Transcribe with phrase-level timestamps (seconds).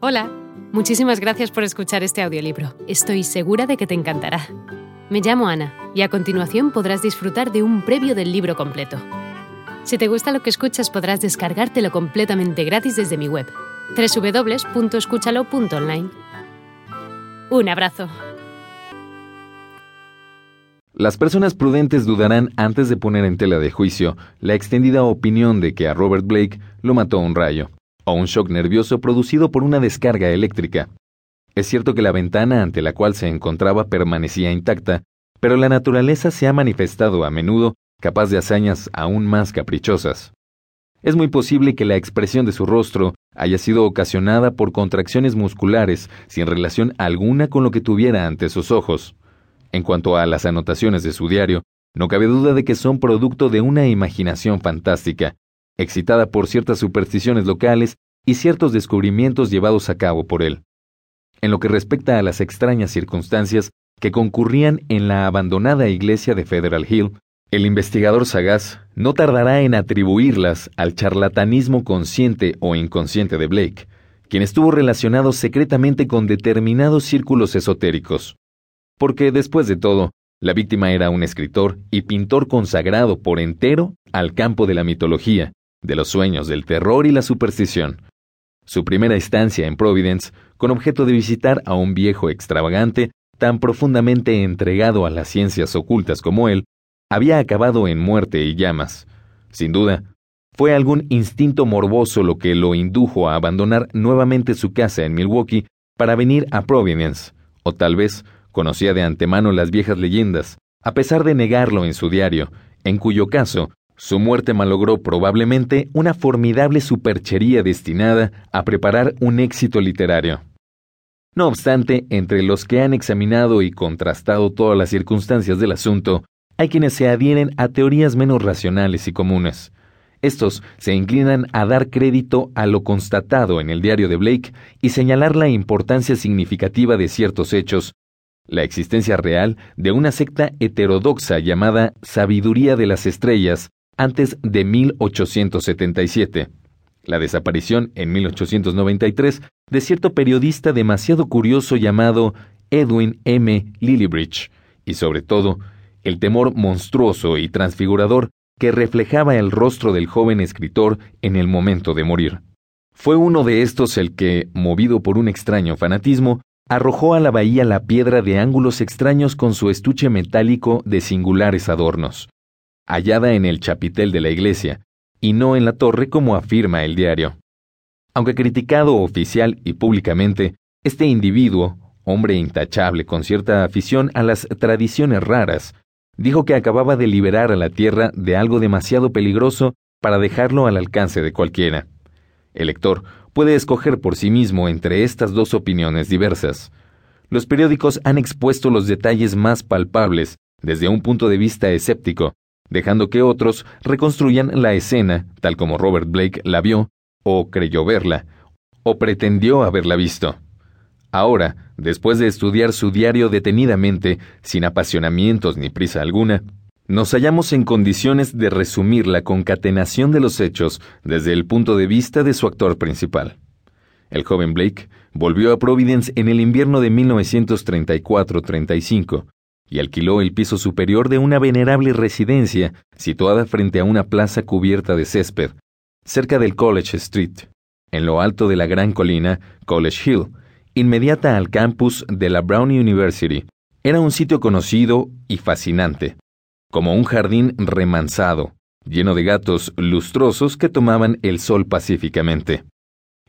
[0.00, 0.30] Hola,
[0.70, 2.72] muchísimas gracias por escuchar este audiolibro.
[2.86, 4.46] Estoy segura de que te encantará.
[5.10, 8.96] Me llamo Ana y a continuación podrás disfrutar de un previo del libro completo.
[9.82, 13.46] Si te gusta lo que escuchas podrás descargártelo completamente gratis desde mi web,
[13.96, 16.10] www.escúchalo.online.
[17.50, 18.08] Un abrazo.
[20.94, 25.74] Las personas prudentes dudarán antes de poner en tela de juicio la extendida opinión de
[25.74, 27.68] que a Robert Blake lo mató un rayo
[28.08, 30.88] o un shock nervioso producido por una descarga eléctrica.
[31.54, 35.02] Es cierto que la ventana ante la cual se encontraba permanecía intacta,
[35.40, 40.32] pero la naturaleza se ha manifestado a menudo capaz de hazañas aún más caprichosas.
[41.02, 46.10] Es muy posible que la expresión de su rostro haya sido ocasionada por contracciones musculares
[46.26, 49.14] sin relación alguna con lo que tuviera ante sus ojos.
[49.70, 51.62] En cuanto a las anotaciones de su diario,
[51.94, 55.36] no cabe duda de que son producto de una imaginación fantástica,
[55.78, 57.96] excitada por ciertas supersticiones locales
[58.26, 60.62] y ciertos descubrimientos llevados a cabo por él.
[61.40, 63.70] En lo que respecta a las extrañas circunstancias
[64.00, 67.12] que concurrían en la abandonada iglesia de Federal Hill,
[67.50, 73.88] el investigador sagaz no tardará en atribuirlas al charlatanismo consciente o inconsciente de Blake,
[74.28, 78.36] quien estuvo relacionado secretamente con determinados círculos esotéricos.
[78.98, 84.34] Porque, después de todo, la víctima era un escritor y pintor consagrado por entero al
[84.34, 88.02] campo de la mitología, de los sueños, del terror y la superstición.
[88.64, 94.42] Su primera estancia en Providence, con objeto de visitar a un viejo extravagante tan profundamente
[94.42, 96.64] entregado a las ciencias ocultas como él,
[97.10, 99.06] había acabado en muerte y llamas.
[99.50, 100.02] Sin duda,
[100.54, 105.66] fue algún instinto morboso lo que lo indujo a abandonar nuevamente su casa en Milwaukee
[105.96, 107.32] para venir a Providence,
[107.62, 112.10] o tal vez conocía de antemano las viejas leyendas, a pesar de negarlo en su
[112.10, 112.50] diario,
[112.84, 119.80] en cuyo caso su muerte malogró probablemente una formidable superchería destinada a preparar un éxito
[119.80, 120.40] literario.
[121.34, 126.24] No obstante, entre los que han examinado y contrastado todas las circunstancias del asunto,
[126.56, 129.72] hay quienes se adhieren a teorías menos racionales y comunes.
[130.22, 134.90] Estos se inclinan a dar crédito a lo constatado en el diario de Blake y
[134.90, 137.94] señalar la importancia significativa de ciertos hechos,
[138.46, 146.48] la existencia real de una secta heterodoxa llamada Sabiduría de las Estrellas, antes de 1877.
[147.04, 152.32] La desaparición en 1893 de cierto periodista demasiado curioso llamado
[152.70, 153.72] Edwin M.
[153.80, 154.50] Lillibridge,
[154.84, 155.58] y sobre todo,
[156.02, 161.92] el temor monstruoso y transfigurador que reflejaba el rostro del joven escritor en el momento
[161.92, 162.40] de morir.
[162.94, 167.64] Fue uno de estos el que, movido por un extraño fanatismo, arrojó a la bahía
[167.64, 172.28] la piedra de ángulos extraños con su estuche metálico de singulares adornos
[172.88, 174.80] hallada en el chapitel de la iglesia,
[175.20, 177.36] y no en la torre como afirma el diario.
[178.14, 185.22] Aunque criticado oficial y públicamente, este individuo, hombre intachable con cierta afición a las tradiciones
[185.22, 185.74] raras,
[186.16, 190.76] dijo que acababa de liberar a la Tierra de algo demasiado peligroso para dejarlo al
[190.76, 191.86] alcance de cualquiera.
[192.54, 193.04] El lector
[193.34, 196.72] puede escoger por sí mismo entre estas dos opiniones diversas.
[197.28, 202.34] Los periódicos han expuesto los detalles más palpables desde un punto de vista escéptico,
[202.70, 206.90] dejando que otros reconstruyan la escena tal como Robert Blake la vio,
[207.22, 208.26] o creyó verla,
[208.82, 210.36] o pretendió haberla visto.
[211.10, 216.42] Ahora, después de estudiar su diario detenidamente, sin apasionamientos ni prisa alguna,
[216.86, 221.86] nos hallamos en condiciones de resumir la concatenación de los hechos desde el punto de
[221.86, 223.36] vista de su actor principal.
[224.10, 229.26] El joven Blake volvió a Providence en el invierno de 1934-35,
[229.68, 234.96] y alquiló el piso superior de una venerable residencia situada frente a una plaza cubierta
[234.96, 235.50] de césped,
[236.04, 237.48] cerca del College Street,
[237.90, 240.28] en lo alto de la gran colina College Hill,
[240.74, 243.44] inmediata al campus de la Brown University.
[243.82, 246.16] Era un sitio conocido y fascinante,
[246.70, 248.52] como un jardín remansado,
[248.84, 252.64] lleno de gatos lustrosos que tomaban el sol pacíficamente.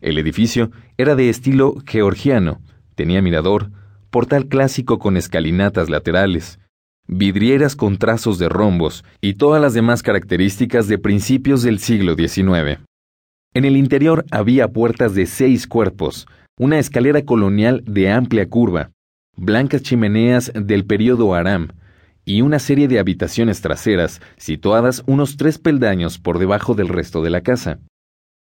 [0.01, 2.61] El edificio era de estilo georgiano,
[2.95, 3.71] tenía mirador,
[4.09, 6.59] portal clásico con escalinatas laterales,
[7.07, 12.79] vidrieras con trazos de rombos y todas las demás características de principios del siglo XIX.
[13.53, 16.27] En el interior había puertas de seis cuerpos,
[16.57, 18.91] una escalera colonial de amplia curva,
[19.35, 21.69] blancas chimeneas del período Aram,
[22.25, 27.31] y una serie de habitaciones traseras situadas unos tres peldaños por debajo del resto de
[27.31, 27.79] la casa.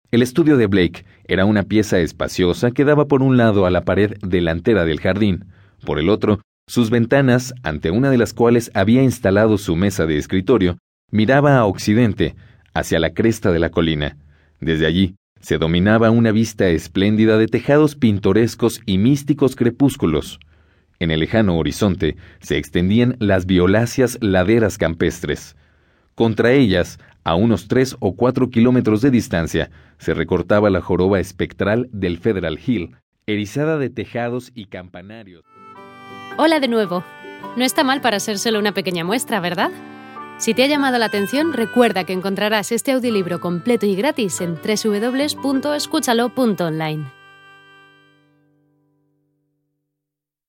[0.10, 3.84] El estudio de Blake era una pieza espaciosa que daba por un lado a la
[3.84, 5.46] pared delantera del jardín,
[5.86, 10.18] por el otro, sus ventanas, ante una de las cuales había instalado su mesa de
[10.18, 10.78] escritorio,
[11.12, 12.36] miraba a occidente,
[12.74, 14.18] hacia la cresta de la colina.
[14.62, 20.40] Desde allí, Se dominaba una vista espléndida de tejados pintorescos y místicos crepúsculos.
[21.00, 25.56] En el lejano horizonte se extendían las violáceas laderas campestres.
[26.16, 26.98] Contra ellas,
[27.28, 32.58] a unos tres o cuatro kilómetros de distancia, se recortaba la joroba espectral del Federal
[32.66, 32.96] Hill,
[33.26, 35.44] erizada de tejados y campanarios.
[36.38, 37.04] Hola de nuevo.
[37.58, 39.72] No está mal para ser solo una pequeña muestra, ¿verdad?
[40.38, 44.56] Si te ha llamado la atención, recuerda que encontrarás este audiolibro completo y gratis en
[44.56, 47.17] www.escúchalo.online.